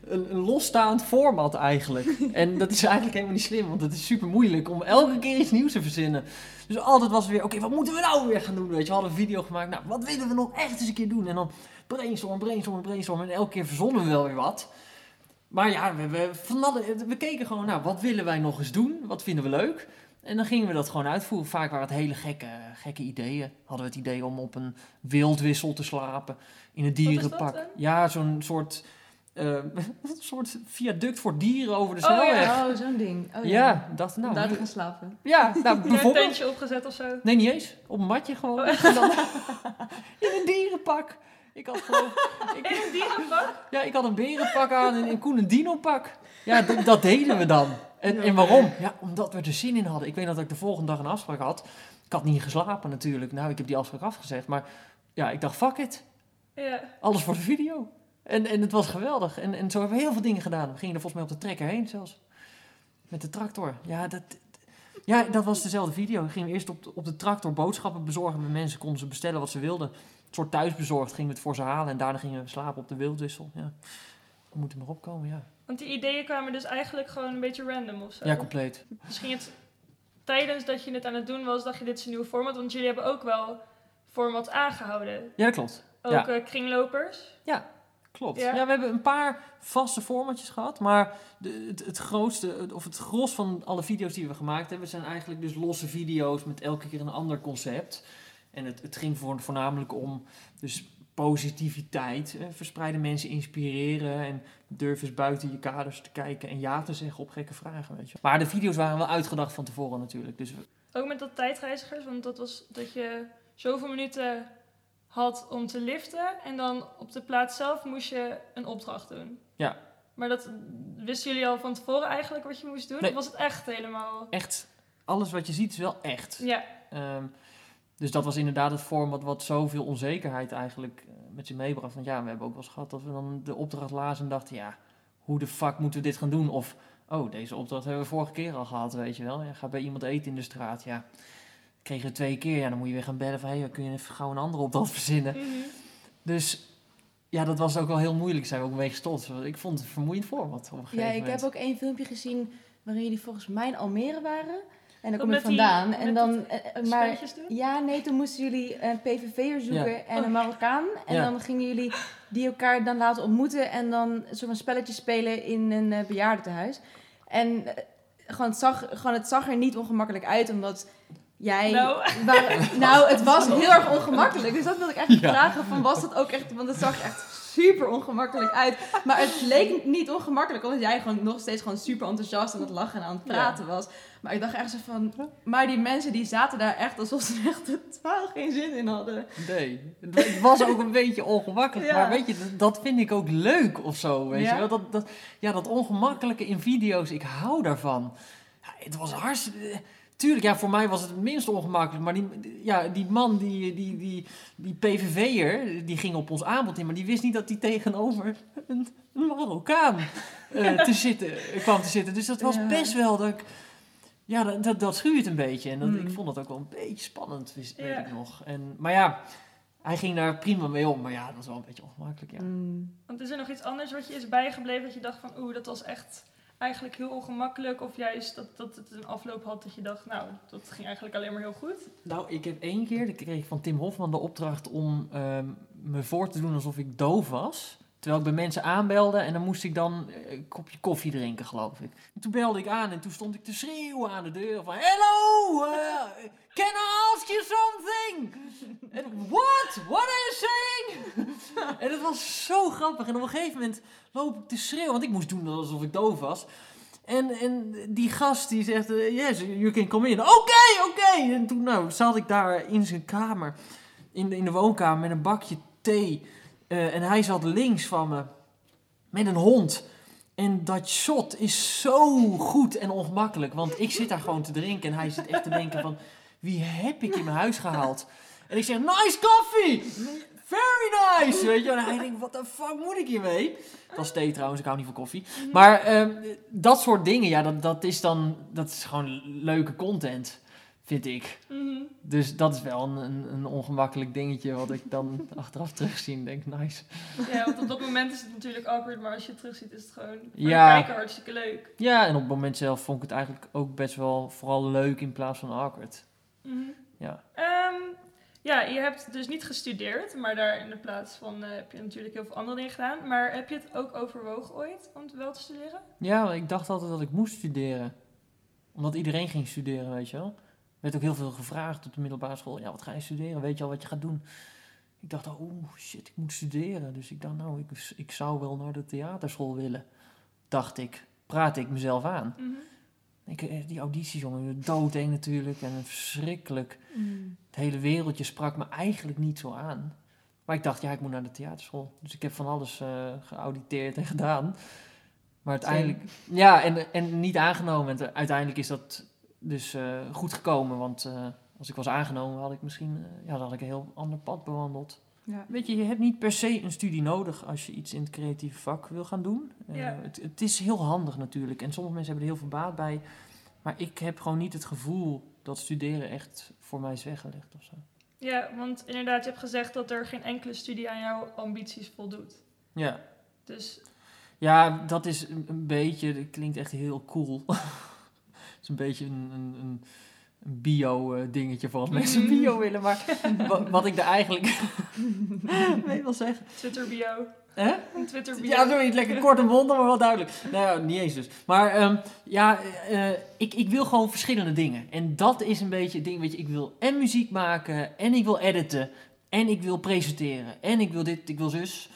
[0.08, 2.06] een, een losstaand format eigenlijk.
[2.32, 5.38] En dat is eigenlijk helemaal niet slim, want het is super moeilijk om elke keer
[5.38, 6.24] iets nieuws te verzinnen.
[6.66, 8.68] Dus altijd was het weer, oké, wat moeten we nou weer gaan doen?
[8.68, 10.94] Weet je, we hadden een video gemaakt, nou, wat willen we nog echt eens een
[10.94, 11.28] keer doen?
[11.28, 11.50] En dan
[11.86, 13.26] brainstormen, brainstormen, brainstormen.
[13.28, 14.68] En elke keer verzonnen we wel weer wat.
[15.48, 18.72] Maar ja, we, we, van alle- we keken gewoon, nou, wat willen wij nog eens
[18.72, 18.98] doen?
[19.06, 19.88] Wat vinden we leuk?
[20.22, 21.48] En dan gingen we dat gewoon uitvoeren.
[21.48, 23.50] Vaak waren het hele gekke, gekke ideeën.
[23.64, 26.36] Hadden we het idee om op een wildwissel te slapen.
[26.72, 27.66] In een dierenpak.
[27.76, 28.84] Ja, zo'n soort,
[29.34, 32.68] eh, een soort viaduct voor dieren over de Oh, ja.
[32.68, 33.36] Oh, zo'n ding.
[33.36, 33.88] Oh, ja.
[33.96, 34.34] dacht Om nou.
[34.34, 35.18] daar gaan slapen.
[35.22, 36.24] Ja, nou Ja, een bijvoorbeeld.
[36.24, 37.04] tentje opgezet of zo.
[37.22, 37.76] Nee, niet eens.
[37.86, 38.60] Op een matje gewoon.
[38.60, 39.10] Oh, En dan,
[40.26, 41.16] in een dierenpak.
[41.52, 42.14] Ik had geloof
[42.56, 43.52] ik, In een dierenpak?
[43.70, 46.10] Ja, ik had een berenpak aan en, en Koen een dino-pak.
[46.44, 47.68] Ja, dat deden we dan.
[48.00, 48.72] En, en waarom?
[48.80, 50.08] Ja, omdat we er zin in hadden.
[50.08, 51.66] Ik weet dat ik de volgende dag een afspraak had.
[52.06, 53.32] Ik had niet geslapen natuurlijk.
[53.32, 54.46] Nou, ik heb die afspraak afgezegd.
[54.46, 54.64] Maar
[55.12, 56.04] ja, ik dacht, fuck it.
[56.54, 56.80] Ja.
[57.00, 57.88] Alles voor de video.
[58.24, 59.38] En, en het was geweldig.
[59.38, 60.72] En, en zo hebben we heel veel dingen gedaan.
[60.72, 62.20] We gingen er volgens mij op de trekker heen zelfs.
[63.08, 63.74] Met de tractor.
[63.86, 64.22] Ja, dat,
[65.04, 66.22] ja, dat was dezelfde video.
[66.22, 68.40] We gingen eerst op de, op de tractor boodschappen bezorgen.
[68.40, 69.88] Bij mensen konden ze bestellen wat ze wilden.
[69.88, 71.92] Een soort thuisbezorgd gingen we het voor ze halen.
[71.92, 73.50] En daarna gingen we slapen op de wildwissel.
[73.54, 73.72] Ja.
[74.52, 75.44] We moeten nog opkomen, ja.
[75.66, 78.26] Want die ideeën kwamen dus eigenlijk gewoon een beetje random of zo.
[78.26, 78.84] Ja, compleet.
[79.04, 79.52] Misschien het,
[80.24, 82.56] tijdens dat je het aan het doen was, dacht je dit is een nieuw format.
[82.56, 83.60] Want jullie hebben ook wel
[84.08, 85.32] format aangehouden.
[85.36, 85.84] Ja, dat klopt.
[86.02, 86.28] Ook Ja.
[86.28, 87.38] eh, kringlopers.
[88.18, 88.40] Klopt.
[88.40, 88.54] Ja.
[88.54, 88.64] Ja.
[88.64, 93.34] we hebben een paar vaste formatjes gehad, maar de, het, het grootste, of het gros
[93.34, 97.00] van alle video's die we gemaakt hebben, zijn eigenlijk dus losse video's met elke keer
[97.00, 98.06] een ander concept.
[98.50, 100.24] En het, het ging voor, voornamelijk om
[100.60, 106.60] dus positiviteit, eh, verspreide mensen inspireren en durf eens buiten je kaders te kijken en
[106.60, 108.18] ja te zeggen op gekke vragen, weet je.
[108.22, 110.52] Maar de video's waren wel uitgedacht van tevoren natuurlijk, dus
[110.92, 114.46] Ook met dat tijdreizigers, want dat was dat je zoveel minuten
[115.14, 116.42] had om te liften.
[116.44, 119.38] En dan op de plaats zelf moest je een opdracht doen.
[119.56, 119.76] Ja.
[120.14, 120.50] Maar dat
[120.96, 122.98] wisten jullie al van tevoren eigenlijk wat je moest doen?
[123.00, 123.10] Nee.
[123.10, 124.26] Of was het echt helemaal...
[124.30, 124.68] echt,
[125.04, 126.38] alles wat je ziet is wel echt.
[126.42, 127.24] Ja, Ehm,
[127.96, 131.94] dus dat was inderdaad het format wat zoveel onzekerheid eigenlijk eh, met zich meebracht.
[131.94, 134.30] Want ja, we hebben ook wel eens gehad dat we dan de opdracht lazen en
[134.30, 134.76] dachten, ja,
[135.18, 136.48] hoe de fuck moeten we dit gaan doen?
[136.48, 136.76] Of,
[137.08, 139.42] oh, deze opdracht hebben we vorige keer al gehad, weet je wel.
[139.42, 141.04] Ja, ga bij iemand eten in de straat, ja.
[141.84, 143.84] Kregen we twee keer, ja, dan moet je weer gaan bellen van, hé, hey, kun
[143.84, 145.36] je even gauw een andere opdracht verzinnen?
[145.36, 145.46] Mhm.
[146.22, 146.68] Dus
[147.28, 149.30] ja, dat was ook wel heel moeilijk, zijn we ook mee gestopt.
[149.44, 151.40] Ik vond het een vermoeiend format op een gegeven Ja, ik moment.
[151.40, 154.54] heb ook één filmpje gezien waarin jullie volgens mij in Almere waren.
[155.02, 155.92] En daar Dat kom ik die- vandaan.
[155.92, 157.56] en dan, eh, eh, maar doen?
[157.56, 160.04] ja, nee, toen moesten jullie een PVV'er zoeken Ja.
[160.04, 160.84] en een Marokkaan.
[161.06, 161.30] En Ja.
[161.30, 161.92] dan gingen jullie
[162.28, 166.04] die elkaar dan laten ontmoeten en dan een soort van spelletje spelen in een eh,
[166.06, 166.80] bejaardentehuis.
[167.26, 167.64] En
[168.26, 170.90] gewoon, het zag, gewoon, het zag er niet ongemakkelijk uit, omdat
[171.36, 171.70] jij...
[171.70, 171.96] Nou.
[172.24, 174.54] waar- nou, het was heel erg ongemakkelijk.
[174.54, 175.28] Dus dat wilde ik echt Ja.
[175.30, 176.52] vragen, van was dat ook echt...
[176.54, 178.76] Want het zag er echt super ongemakkelijk uit.
[179.04, 182.70] Maar het leek niet ongemakkelijk, omdat jij gewoon nog steeds gewoon super enthousiast aan het
[182.70, 183.86] lachen en aan het praten was.
[184.20, 185.14] Maar ik dacht echt zo van...
[185.44, 188.86] Maar die mensen die zaten daar echt alsof ze er echt totaal geen zin in
[188.86, 189.26] hadden.
[189.48, 191.88] Nee, het wa- het was ook een beetje ongemakkelijk.
[191.90, 191.94] Ja.
[191.96, 194.28] Maar weet je, dat- vind ik ook leuk of zo.
[194.28, 194.52] Weet Ja?
[194.52, 194.68] je wel?
[194.68, 198.12] Dat, dat, ja, dat ongemakkelijke in video's, ik hou daarvan.
[198.62, 199.80] Ja, het was hartstikke...
[200.16, 202.04] Tuurlijk, ja, voor mij was het het minst ongemakkelijk.
[202.04, 206.78] Maar die, ja, die man, die, die, die, die PVV'er, die ging op ons aanbod
[206.78, 206.86] in.
[206.86, 209.96] Maar die wist niet dat hij tegenover een, Marokkaan
[210.50, 211.30] eh, te zitten,
[211.62, 212.14] kwam te zitten.
[212.14, 212.66] Dus dat was Ja.
[212.66, 213.44] best wel dat ik...
[214.24, 215.70] Ja, dat, dat, dat schuurt een beetje.
[215.70, 215.96] En dat, Mm.
[215.96, 217.98] ik vond dat ook wel een beetje spannend, wist, weet Ja.
[218.06, 218.42] ik nog.
[218.44, 219.20] En, maar ja,
[219.82, 221.00] hij ging daar prima mee om.
[221.00, 222.42] Maar ja, dat was wel een beetje ongemakkelijk, ja.
[222.42, 222.94] Mm.
[223.06, 225.54] Want is er nog iets anders wat je is bijgebleven dat je dacht van oeh,
[225.54, 226.24] dat was echt
[226.58, 227.80] eigenlijk heel ongemakkelijk?
[227.80, 231.16] Of juist dat, dat het een afloop had dat je dacht, nou, dat ging eigenlijk
[231.16, 231.88] alleen maar heel goed?
[232.02, 236.02] Nou, ik heb één keer, ik kreeg van Tim Hofman de opdracht om ehm, me
[236.02, 237.78] voor te doen alsof ik doof was.
[238.04, 241.44] Terwijl ik bij mensen aanbelde en dan moest ik dan eh, een kopje koffie drinken,
[241.44, 241.90] geloof ik.
[242.14, 244.74] En toen belde ik aan en toen stond ik te schreeuwen aan de deur van...
[244.78, 248.34] Hello, eh, can I ask you something?
[248.90, 249.84] En, What?
[249.88, 251.28] What are you saying?
[251.80, 253.06] en dat was zo grappig.
[253.06, 253.80] En op een gegeven moment
[254.12, 256.46] loop ik te schreeuwen, want ik moest doen alsof ik doof was.
[257.04, 260.20] En, en die gast die zegt, eh, yes, you can come in.
[260.20, 261.32] Oké, oké.
[261.32, 263.54] En toen nou, zat ik daar in zijn kamer,
[264.12, 266.22] in de, in de woonkamer, met een bakje thee.
[266.66, 268.22] Eh, en hij zat links van me,
[269.10, 269.84] met een hond.
[270.34, 273.54] En dat shot is zo goed en ongemakkelijk.
[273.54, 275.96] Want ik zit daar gewoon te drinken en hij zit echt te denken van...
[276.40, 278.06] Wie heb ik in mijn huis gehaald?
[278.48, 279.82] En ik zeg, nice coffee!
[280.44, 281.46] Very nice!
[281.46, 283.56] Weet je, en hij denkt, wat de fuck moet ik hiermee?
[283.88, 285.24] Dat was thee trouwens, ik hou niet van koffie.
[285.52, 286.10] Maar ehm,
[286.48, 288.36] dat soort dingen, ja, dat, dat is dan...
[288.50, 290.40] Dat is gewoon leuke content,
[290.84, 291.38] vind ik.
[291.48, 291.82] Mhm.
[292.00, 296.24] Dus dat is wel een, een, een ongemakkelijk dingetje wat ik dan achteraf terugzie en
[296.24, 296.82] denk, nice.
[297.32, 299.82] Ja, want op dat moment is het natuurlijk awkward, maar als je het terugziet is
[299.82, 300.66] het gewoon voor Ja.
[300.68, 301.70] de kijker hartstikke leuk.
[301.76, 305.00] Ja, en op het moment zelf vond ik het eigenlijk ook best wel vooral leuk
[305.00, 306.04] in plaats van awkward.
[306.42, 306.56] Mhm.
[306.98, 307.22] Ja.
[307.34, 307.74] Ehm,
[308.42, 311.82] ja, je hebt dus niet gestudeerd, maar daar in de plaats van eh, heb je
[311.82, 313.08] natuurlijk heel veel andere dingen gedaan.
[313.08, 315.80] Maar heb je het ook overwogen ooit om wel te studeren?
[315.98, 317.94] Ja, ik dacht altijd dat ik moest studeren.
[318.72, 320.34] Omdat iedereen ging studeren, weet je wel.
[320.84, 322.60] Er werd ook heel veel gevraagd op de middelbare school.
[322.60, 323.40] Ja, wat ga je studeren?
[323.40, 324.22] Weet je al wat je gaat doen?
[325.00, 326.94] Ik dacht, oh shit, ik moet studeren.
[326.94, 329.84] Dus ik dacht, nou, ik, ik zou wel naar de theaterschool willen.
[330.48, 331.06] Dacht ik.
[331.26, 332.34] Praatte ik mezelf aan.
[332.38, 332.50] Mhm.
[333.24, 335.62] Ik, eh, die audities, jongen, doodeng natuurlijk.
[335.62, 336.78] En verschrikkelijk.
[336.96, 337.36] Mm.
[337.46, 339.96] Het hele wereldje sprak me eigenlijk niet zo aan.
[340.44, 341.98] Maar ik dacht, ja, ik moet naar de theaterschool.
[342.00, 344.56] Dus ik heb van alles eh, geauditeerd en gedaan.
[345.42, 346.02] Maar uiteindelijk...
[346.24, 347.98] Ja, en, en niet aangenomen.
[347.98, 349.12] En uiteindelijk is dat
[349.44, 350.78] dus eh, goed gekomen.
[350.78, 351.26] Want eh,
[351.58, 353.04] als ik was aangenomen, had ik misschien...
[353.04, 355.02] eh, ja, dan had ik een heel ander pad bewandeld.
[355.24, 355.44] Ja.
[355.48, 358.10] Weet je, je hebt niet per se een studie nodig als je iets in het
[358.10, 359.52] creatieve vak wil gaan doen.
[359.72, 359.98] Ja.
[360.02, 361.62] het, het is heel handig natuurlijk.
[361.62, 363.00] En sommige mensen hebben er heel veel baat bij.
[363.62, 367.62] Maar ik heb gewoon niet het gevoel dat studeren echt voor mij is weggelegd of
[367.62, 367.72] zo.
[368.18, 372.34] Ja, want inderdaad, je hebt gezegd dat er geen enkele studie aan jouw ambities voldoet.
[372.72, 373.00] Ja,
[373.44, 373.80] Dus
[374.38, 377.44] ja dat is een beetje, dat klinkt echt heel cool.
[378.66, 379.82] Het is een beetje een, een, een,
[380.62, 382.28] bio-dingetje voor als mensen Mhm.
[382.38, 382.80] bio willen.
[382.82, 383.04] Maar
[383.48, 384.60] wat, wat ik er eigenlijk
[385.86, 386.46] mee wil zeggen.
[386.56, 387.26] Twitter bio.
[387.54, 387.72] Hè?
[387.94, 388.50] Een Twitter bio.
[388.50, 390.30] Ja, zoiets lekker kort en bondig, maar wel duidelijk.
[390.52, 391.28] Nou ja, niet eens dus.
[391.46, 392.58] Maar ehm, ja,
[392.90, 394.86] eh, ik, ik wil gewoon verschillende dingen.
[394.90, 396.38] En dat is een beetje het ding, weet je.
[396.38, 398.90] Ik wil en muziek maken, en ik wil editen,
[399.28, 401.88] en ik wil presenteren, en ik wil dit, ik wil zus.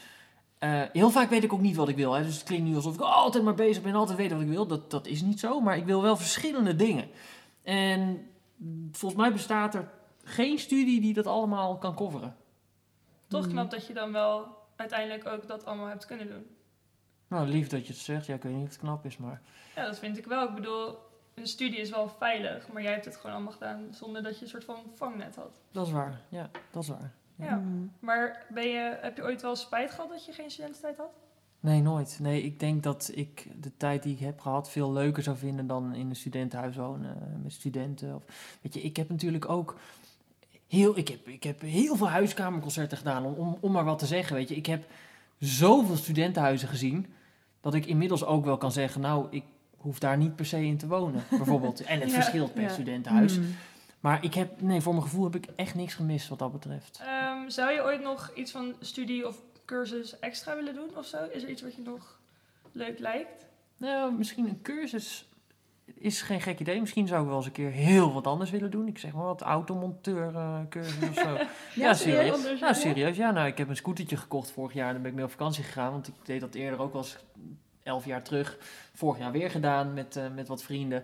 [0.59, 2.13] Eh, heel vaak weet ik ook niet wat ik wil.
[2.13, 2.23] Hè.
[2.23, 4.47] Dus het klinkt nu alsof ik altijd maar bezig ben en altijd weet wat ik
[4.47, 4.67] wil.
[4.67, 7.09] Dat, dat is niet zo, maar ik wil wel verschillende dingen.
[7.63, 8.27] En
[8.91, 9.89] volgens mij bestaat er
[10.23, 12.35] geen studie die dat allemaal kan coveren.
[13.27, 13.51] Toch Mm.
[13.51, 16.45] knap dat je dan wel uiteindelijk ook dat allemaal hebt kunnen doen.
[17.27, 18.25] Nou, lief dat je het zegt.
[18.25, 19.41] Ja, ik weet niet of het knap is, maar...
[19.75, 20.47] Ja, dat vind ik wel.
[20.47, 20.95] Ik bedoel,
[21.35, 24.43] een studie is wel veilig, maar jij hebt het gewoon allemaal gedaan zonder dat je
[24.43, 25.61] een soort van vangnet had.
[25.71, 26.21] Dat is waar.
[26.29, 27.13] Ja, dat is waar.
[27.39, 27.55] Ja.
[27.55, 27.91] Mm.
[27.99, 31.11] Maar ben je, heb je ooit wel spijt gehad dat je geen studententijd had?
[31.59, 32.17] Nee, nooit.
[32.21, 35.67] Nee, ik denk dat ik de tijd die ik heb gehad veel leuker zou vinden
[35.67, 38.15] dan in een studentenhuis wonen eh, met studenten.
[38.15, 38.23] Of,
[38.61, 39.75] weet je, ik heb natuurlijk ook
[40.67, 44.05] heel, ik heb, ik heb heel veel huiskamerconcerten gedaan, om, om, om maar wat te
[44.05, 44.35] zeggen.
[44.35, 44.85] Weet je, ik heb
[45.37, 47.05] zoveel studentenhuizen gezien
[47.61, 49.43] dat ik inmiddels ook wel kan zeggen, nou, ik
[49.77, 51.81] hoef daar niet per se in te wonen, bijvoorbeeld.
[51.83, 52.15] En het Ja.
[52.15, 52.69] verschilt per Ja.
[52.69, 53.37] studentenhuis.
[53.39, 53.45] Mm.
[53.99, 56.99] Maar ik heb, nee, voor mijn gevoel heb ik echt niks gemist wat dat betreft.
[57.03, 61.17] Ehm, zou je ooit nog iets van studie of cursus extra willen doen of zo?
[61.31, 62.19] Is er iets wat je nog
[62.71, 63.45] leuk lijkt?
[63.77, 65.29] Nou, misschien een cursus
[65.95, 66.79] is geen gek idee.
[66.79, 68.87] Misschien zou ik wel eens een keer heel wat anders willen doen.
[68.87, 71.37] Ik zeg maar wat automonteur eh, cursus of zo.
[71.81, 72.35] ja, serieus.
[72.35, 73.17] Anders, Nou, serieus.
[73.17, 74.87] Ja, nou, ik heb een scootertje gekocht vorig jaar.
[74.87, 75.91] En dan ben ik mee op vakantie gegaan.
[75.91, 77.17] Want ik deed dat eerder ook wel eens
[77.83, 78.57] elf jaar terug.
[78.93, 81.03] Vorig jaar weer gedaan met, eh, met wat vrienden.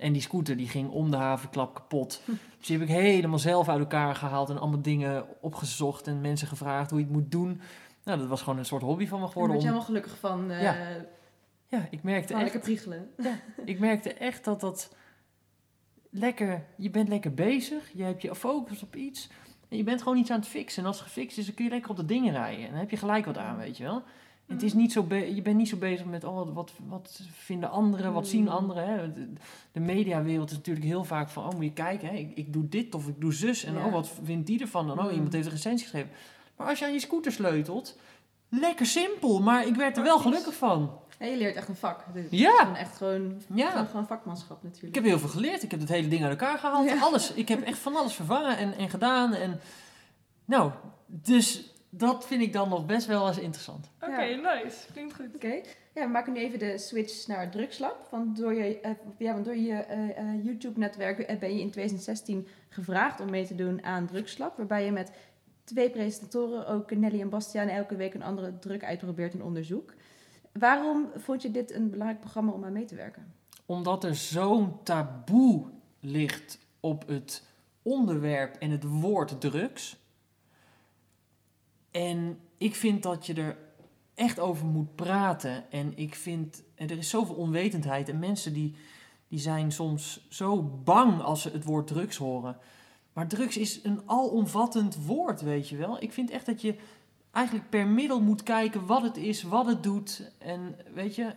[0.00, 2.22] En die scooter die ging om de havenklap kapot.
[2.58, 4.50] Dus die heb ik helemaal zelf uit elkaar gehaald.
[4.50, 6.06] En allemaal dingen opgezocht.
[6.06, 7.60] En mensen gevraagd hoe je het moet doen.
[8.04, 9.56] Nou, dat was gewoon een soort hobby van me Daar geworden.
[9.56, 10.76] word je om- helemaal gelukkig van, eh Ja.
[11.66, 13.10] Ja, ik merkte echt lekker priegelen.
[13.64, 14.94] ik merkte echt dat dat
[16.10, 19.28] lekker, je bent lekker bezig, je hebt je focus op iets
[19.68, 20.82] en je bent gewoon iets aan het fixen.
[20.82, 22.78] En als het gefixt is, dan kun je lekker op de dingen rijden en dan
[22.80, 24.02] heb je gelijk wat aan, weet je wel.
[24.50, 26.72] En het is niet zo be- je bent niet zo bezig met, oh, wat- wat,
[26.88, 28.48] wat vinden anderen, wat zien Mm.
[28.48, 28.88] anderen.
[28.88, 29.12] Hè?
[29.12, 29.32] De,
[29.72, 32.14] de mediawereld is natuurlijk heel vaak van, oh, moet je kijken, hè?
[32.14, 33.64] Ik, ik doe dit of ik doe zus.
[33.64, 33.84] En Ja.
[33.86, 34.90] oh, wat vindt die ervan?
[34.90, 35.10] En oh, Mm.
[35.10, 36.10] iemand heeft een recensie geschreven.
[36.56, 37.98] Maar als je aan je scooter sleutelt,
[38.48, 40.90] lekker simpel, maar ik werd er wel gelukkig van.
[41.18, 42.04] Ja, je leert echt een vak.
[42.14, 42.56] Is Ja.
[42.58, 43.70] gewoon echt gewoon, Ja.
[43.70, 44.94] gewoon, gewoon vakmanschap Ik natuurlijk.
[44.94, 45.62] heb heel veel geleerd.
[45.62, 46.88] Ik heb het hele ding uit elkaar gehaald.
[46.88, 47.00] Ja.
[47.00, 47.32] Alles.
[47.32, 49.34] Ik heb echt van alles vervangen en, en gedaan.
[49.34, 49.60] En,
[50.44, 50.70] nou,
[51.06, 53.90] dus dat vind ik dan nog best wel eens interessant.
[54.00, 54.54] Oké, Ja.
[54.62, 54.92] nice.
[54.92, 55.34] Klinkt goed.
[55.34, 55.60] Oké,
[55.94, 58.08] ja, we maken nu even de switch naar het drugslab.
[58.10, 62.46] Want door je, eh, ja, want door je eh, eh, YouTube-netwerk ben je in 2016
[62.68, 64.56] gevraagd om mee te doen aan Drugslab.
[64.56, 65.12] Waarbij je met
[65.64, 69.94] twee presentatoren, ook Nelly en Bastiaan, elke week een andere drug uitprobeert in onderzoek.
[70.52, 73.32] Waarom vond je dit een belangrijk programma om aan mee te werken?
[73.66, 75.64] Omdat er zo'n taboe
[76.00, 77.46] ligt op het
[77.82, 79.99] onderwerp en het woord drugs.
[81.90, 83.56] En ik vind dat je er
[84.14, 85.70] echt over moet praten.
[85.70, 88.08] En ik vind, er is zoveel onwetendheid.
[88.08, 88.74] En mensen die,
[89.28, 92.56] die zijn soms zo bang als ze het woord drugs horen.
[93.12, 96.02] Maar drugs is een alomvattend woord, weet je wel.
[96.02, 96.74] Ik vind echt dat je
[97.30, 100.32] eigenlijk per middel moet kijken wat het is, wat het doet.
[100.38, 101.34] En weet je,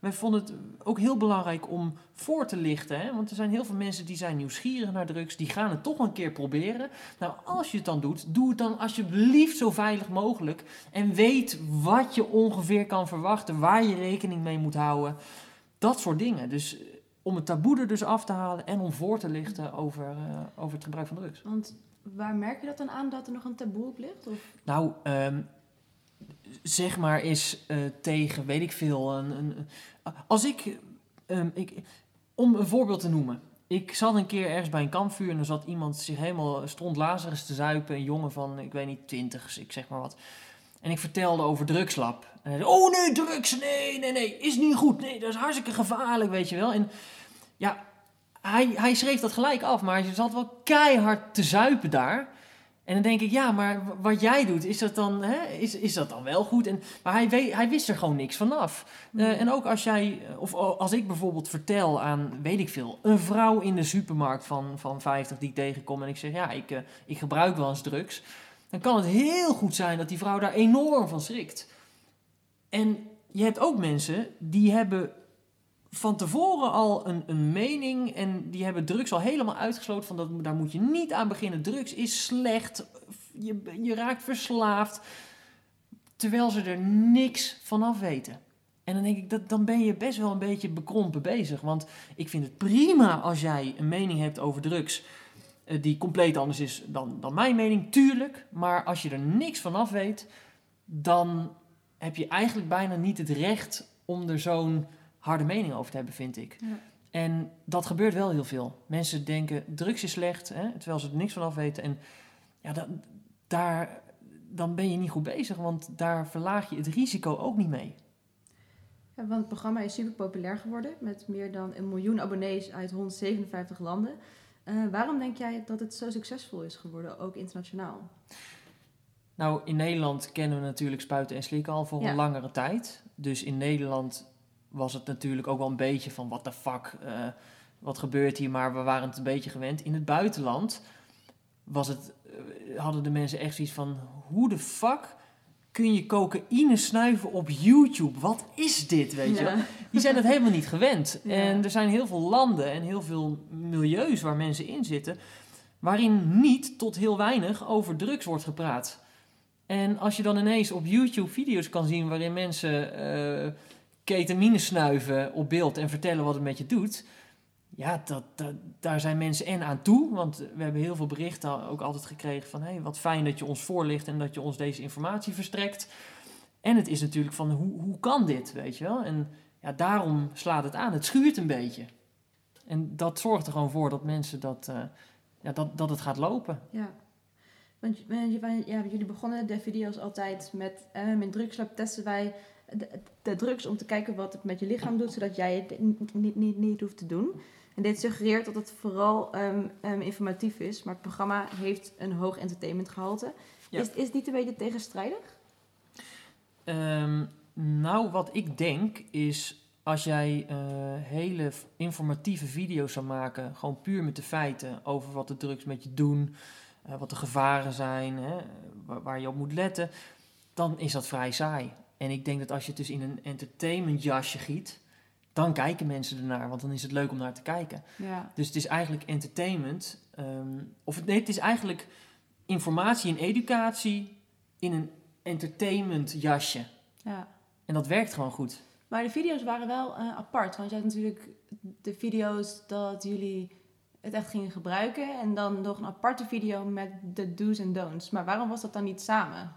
[0.00, 3.00] wij vonden het ook heel belangrijk om voor te lichten.
[3.00, 3.14] Hè?
[3.14, 5.36] Want er zijn heel veel mensen die zijn nieuwsgierig naar drugs.
[5.36, 6.90] Die gaan het toch een keer proberen.
[7.18, 10.64] Nou, als je het dan doet, doe het dan alsjeblieft zo veilig mogelijk.
[10.90, 13.58] En weet wat je ongeveer kan verwachten.
[13.58, 15.16] Waar je rekening mee moet houden.
[15.78, 16.48] Dat soort dingen.
[16.48, 16.86] Dus eh,
[17.22, 18.66] om het taboe er dus af te halen.
[18.66, 21.42] En om voor te lichten over, eh, over het gebruik van drugs.
[21.42, 24.26] Want waar merk je dat dan aan dat er nog een taboe op ligt?
[24.26, 24.38] Of?
[24.64, 25.40] Nou, ehm,
[26.62, 29.12] zeg maar is eh, tegen, weet ik veel.
[29.12, 29.68] Een, een,
[30.26, 30.78] als ik,
[31.26, 31.72] ehm, ik,
[32.34, 33.40] om een voorbeeld te noemen.
[33.66, 36.96] Ik zat een keer ergens bij een kampvuur en er zat iemand zich helemaal stront
[36.96, 37.94] Lazarus te zuipen.
[37.94, 40.16] Een jongen van, ik weet niet, twintig, ik zeg maar wat.
[40.80, 42.26] En ik vertelde over drugslab.
[42.42, 45.00] En hij zei, oh nee, drugs, nee, nee, nee, is niet goed.
[45.00, 46.72] Nee, dat is hartstikke gevaarlijk, weet je wel.
[46.72, 46.90] En
[47.56, 47.84] ja,
[48.40, 52.28] hij, hij schreef dat gelijk af, maar hij zat wel keihard te zuipen daar.
[52.90, 55.94] En dan denk ik, ja, maar wat jij doet, is dat dan, hè, is, is
[55.94, 56.66] dat dan wel goed?
[56.66, 58.86] En, maar hij, weet, hij wist er gewoon niks vanaf.
[59.16, 63.18] Eh, en ook als jij, of als ik bijvoorbeeld vertel aan, weet ik veel, een
[63.18, 66.70] vrouw in de supermarkt van, van 50 die ik tegenkom en ik zeg, ja, ik,
[66.70, 68.22] eh, ik gebruik wel eens drugs.
[68.70, 71.68] Dan kan het heel goed zijn dat die vrouw daar enorm van schrikt.
[72.68, 75.12] En je hebt ook mensen die hebben
[75.90, 80.44] van tevoren al een, een mening en die hebben drugs al helemaal uitgesloten van dat,
[80.44, 81.62] daar moet je niet aan beginnen.
[81.62, 82.86] Drugs is slecht,
[83.32, 85.00] je, je raakt verslaafd,
[86.16, 88.40] terwijl ze er niks van af weten.
[88.84, 91.60] En dan denk ik, dat, dan ben je best wel een beetje bekrompen bezig.
[91.60, 95.02] Want ik vind het prima als jij een mening hebt over drugs
[95.64, 98.46] eh, die compleet anders is dan, dan mijn mening, tuurlijk.
[98.50, 100.26] Maar als je er niks van af weet,
[100.84, 101.56] dan
[101.98, 104.86] heb je eigenlijk bijna niet het recht om er zo'n
[105.20, 106.56] harde mening over te hebben, vind ik.
[106.60, 106.78] Ja.
[107.10, 108.82] En dat gebeurt wel heel veel.
[108.86, 111.82] Mensen denken, drugs is slecht, hè, terwijl ze er niks van af weten.
[111.82, 111.98] En
[112.60, 112.88] ja, da-
[113.46, 114.02] daar,
[114.48, 117.94] dan ben je niet goed bezig, want daar verlaag je het risico ook niet mee.
[119.16, 122.90] Ja, want het programma is super populair geworden met meer dan een miljoen abonnees uit
[122.90, 124.12] 157 landen.
[124.64, 128.10] Eh, waarom denk jij dat het zo succesvol is geworden, ook internationaal?
[129.34, 132.10] Nou, in Nederland kennen we natuurlijk spuiten en slikken al voor Ja.
[132.10, 133.02] een langere tijd.
[133.14, 134.32] Dus in Nederland
[134.70, 137.26] was het natuurlijk ook wel een beetje van, what the fuck, eh,
[137.78, 138.50] wat gebeurt hier?
[138.50, 139.84] Maar we waren het een beetje gewend.
[139.84, 140.82] In het buitenland
[141.64, 145.16] was het, eh, hadden de mensen echt zoiets van, hoe de fuck
[145.72, 148.20] kun je cocaïne snuiven op YouTube?
[148.20, 149.62] Wat is dit, weet je.
[149.90, 151.20] Die zijn het helemaal niet gewend.
[151.24, 151.34] Ja.
[151.34, 155.18] En er zijn heel veel landen en heel veel milieus waar mensen in zitten,
[155.78, 159.00] waarin niet tot heel weinig over drugs wordt gepraat.
[159.66, 163.52] En als je dan ineens op YouTube video's kan zien waarin mensen eh,
[164.14, 167.04] ketamine snuiven op beeld en vertellen wat het met je doet.
[167.68, 168.24] Ja, dat,
[168.80, 170.14] daar zijn mensen en aan toe.
[170.14, 172.62] Want we hebben heel veel berichten ook altijd gekregen van...
[172.62, 175.88] hey, wat fijn dat je ons voorlicht en dat je ons deze informatie verstrekt.
[176.60, 179.02] En het is natuurlijk van, hoe, hoe kan dit, weet je wel?
[179.04, 180.92] En ja, daarom slaat het aan.
[180.92, 181.84] Het schuurt een beetje.
[182.66, 184.82] En dat zorgt er gewoon voor dat mensen dat, uh,
[185.40, 186.62] ja, dat, dat het gaat lopen.
[186.70, 186.94] Ja.
[187.78, 188.04] Want
[188.66, 192.34] ja, jullie begonnen de video's altijd met, uh, met drugslab testen wij
[192.76, 192.88] de,
[193.22, 196.14] de, drugs om te kijken wat het met je lichaam doet, zodat jij het niet,
[196.36, 197.40] niet, niet, hoeft te doen.
[197.74, 202.12] En dit suggereert dat het vooral um, um, informatief is, maar het programma heeft een
[202.12, 203.32] hoog entertainmentgehalte.
[203.70, 203.80] Ja.
[203.80, 205.36] Is, is het niet een beetje tegenstrijdig?
[206.64, 210.56] Um, nou, wat ik denk is als jij uh,
[211.02, 215.82] hele informatieve video's zou maken, gewoon puur met de feiten over wat de drugs met
[215.82, 216.34] je doen,
[216.88, 218.36] uh, wat de gevaren zijn, hè,
[218.86, 219.90] waar, waar, je op moet letten,
[220.54, 221.72] dan is dat vrij saai.
[222.00, 224.80] En ik denk dat als je het dus in een entertainment jasje giet,
[225.32, 227.82] dan kijken mensen ernaar, want dan is het leuk om naar te kijken.
[227.96, 228.30] Ja.
[228.34, 231.86] Dus het is eigenlijk entertainment, um, of nee, het is eigenlijk
[232.46, 234.22] informatie en educatie
[234.58, 234.90] in een
[235.22, 236.66] entertainment jasje.
[236.96, 237.28] Ja.
[237.64, 238.62] En dat werkt gewoon goed.
[238.88, 240.56] Maar de video's waren wel uh, apart.
[240.56, 241.28] Want je had natuurlijk
[241.82, 243.56] de video's dat jullie
[244.00, 245.20] het echt gingen gebruiken.
[245.20, 248.10] En dan nog een aparte video met de do's en don'ts.
[248.10, 249.56] Maar waarom was dat dan niet samen?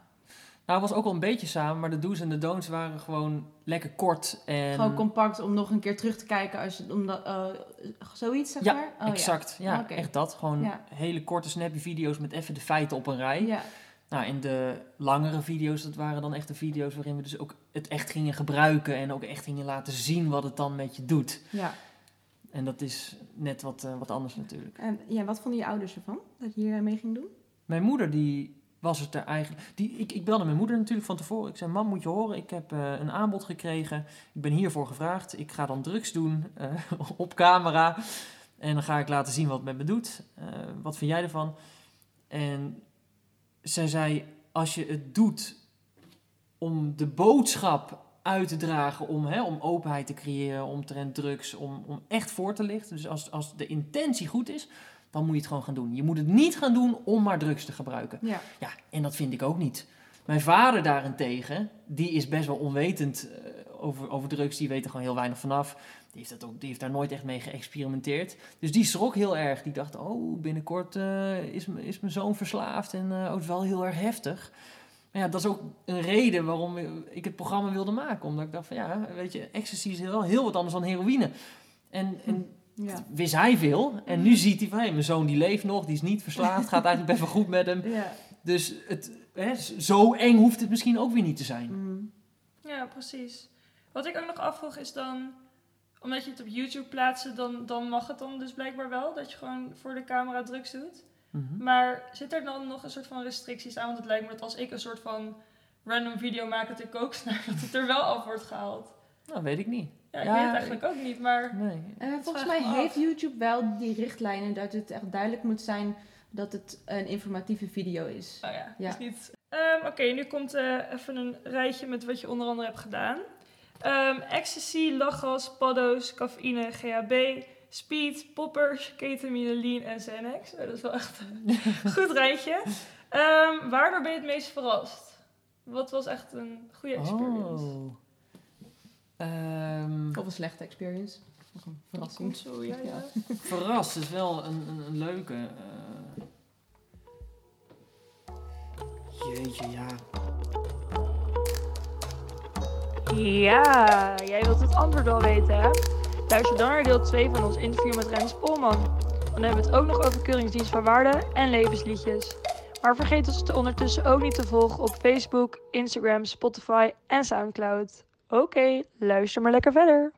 [0.66, 3.00] Nou, het was ook wel een beetje samen, maar de do's en de don'ts waren
[3.00, 4.42] gewoon lekker kort.
[4.46, 4.74] En...
[4.74, 7.46] Gewoon compact om nog een keer terug te kijken als je, om dat, uh,
[8.14, 8.94] zoiets zeg ja, maar?
[9.00, 9.56] Oh, exact.
[9.60, 9.98] Ja, ja okay.
[9.98, 10.34] echt dat.
[10.34, 10.84] Gewoon Ja.
[10.94, 13.46] hele korte snappy video's met even de feiten op een rij.
[13.46, 13.62] Ja,
[14.10, 17.56] Nou, en de langere video's, dat waren dan echt de video's waarin we dus ook
[17.72, 21.06] het echt gingen gebruiken en ook echt gingen laten zien wat het dan met je
[21.06, 21.42] doet.
[21.50, 21.74] ja.
[22.52, 24.78] En dat is net wat, eh, wat anders natuurlijk.
[24.78, 26.20] En ja, wat vonden je ouders ervan?
[26.38, 27.28] Dat je hier mee ging doen?
[27.66, 29.72] Mijn moeder die was het er eigenlijk.
[29.76, 31.50] Die, ik, ik belde mijn moeder natuurlijk van tevoren.
[31.50, 34.06] Ik zei: Mam, moet je horen, ik heb eh, een aanbod gekregen.
[34.34, 35.40] Ik ben hiervoor gevraagd.
[35.40, 36.74] Ik ga dan drugs doen eh,
[37.18, 37.98] op camera.
[38.58, 40.22] En dan ga ik laten zien wat het met me doet.
[40.36, 40.46] Eh,
[40.82, 41.56] wat vind jij ervan?
[42.28, 42.84] En
[43.62, 45.56] zij zei: Als je het doet
[46.58, 51.84] om de boodschap uit te dragen, om, hè, om openheid te creëren, omtrent drugs, om,
[51.88, 52.96] om echt voor te lichten.
[52.96, 54.68] Dus als, als de intentie goed is,
[55.14, 55.96] dan moet je het gewoon gaan doen.
[55.96, 58.20] Je moet het niet gaan doen om maar drugs te gebruiken.
[58.22, 58.42] Ja.
[58.60, 59.88] Ja, en dat vind ik ook niet.
[60.26, 64.58] Mijn vader daarentegen, die is best wel onwetend eh, over, over drugs.
[64.58, 65.74] Die weet er gewoon heel weinig vanaf.
[66.12, 68.38] Die heeft, dat ook, die heeft daar nooit echt mee geëxperimenteerd.
[68.60, 69.64] Dus die schrok heel erg.
[69.64, 72.94] Die dacht, oh, binnenkort eh, is, is mijn zoon verslaafd.
[72.94, 74.52] En oh, het is wel heel erg heftig.
[75.12, 76.78] Maar ja, dat is ook een reden waarom
[77.10, 78.30] ik het programma wilde maken.
[78.30, 81.30] Omdat ik dacht van, ja, weet je, ecstasy is wel heel wat anders dan heroïne.
[81.90, 83.06] En, en Ja.
[83.14, 84.02] wist hij veel.
[84.06, 86.68] En nu ziet hij van, hé, mijn zoon die leeft nog, die is niet verslaafd.
[86.68, 87.88] Gaat eigenlijk best wel goed met hem.
[87.88, 88.12] Ja.
[88.42, 91.72] Dus het, hè, zo eng hoeft het misschien ook weer niet te zijn.
[91.72, 92.12] Mm.
[92.62, 93.50] Ja, precies.
[93.92, 95.32] Wat ik ook nog afvroeg is dan,
[96.00, 99.32] omdat je het op YouTube plaatst, dan, dan mag het dan dus blijkbaar wel, dat
[99.32, 101.04] je gewoon voor de camera drugs doet.
[101.30, 101.64] Mhm.
[101.64, 103.86] Maar zit er dan nog een soort van restricties aan?
[103.86, 105.36] Want het lijkt me dat als ik een soort van
[105.84, 108.94] random video maak uit de kooksnaar, dat het er wel af wordt gehaald.
[109.26, 109.90] Nou, weet ik niet.
[110.14, 111.56] Ja, ik Ja, weet het eigenlijk ook niet, maar...
[111.56, 111.84] Nee.
[111.98, 112.76] Eh, volgens mij af.
[112.76, 115.96] heeft YouTube wel die richtlijnen dat het echt duidelijk moet zijn
[116.30, 118.40] dat het een informatieve video is.
[118.46, 118.90] Oh ja, Ja.
[118.90, 119.32] is niet...
[119.50, 123.18] Ehm, Oké, nu komt eh, even een rijtje met wat je onder andere hebt gedaan.
[123.82, 130.54] Ehm, ecstasy, lachgas, paddo's, cafeïne, GHB, speed, poppers, ketamine, lean en Xanax.
[130.54, 131.56] Oh, dat is wel echt een
[131.96, 132.62] goed rijtje.
[133.10, 135.18] Ehm, waardoor ben je het meest verrast?
[135.64, 137.64] Wat was echt een goede experience?
[137.66, 137.96] Oh.
[139.28, 141.18] Ehm, Of een slechte experience.
[141.54, 142.36] Nog een verrassing.
[142.36, 143.04] Zo, ja, ja.
[143.36, 145.34] verrast is wel een, een, een leuke.
[145.34, 146.24] eh.
[149.36, 149.86] Jeetje, ja.
[153.16, 155.70] Ja, jij wilt het antwoord wel weten, hè?
[156.28, 158.98] Luister dan naar deel 2 van ons interview met Rens Polman.
[159.34, 162.36] Dan hebben we het ook nog over keuringsdienst van waarde en levensliedjes.
[162.82, 168.04] Maar vergeet ons ondertussen ook niet te volgen op Facebook, Instagram, Spotify en Soundcloud.
[168.34, 170.12] Oké, luister maar lekker verder.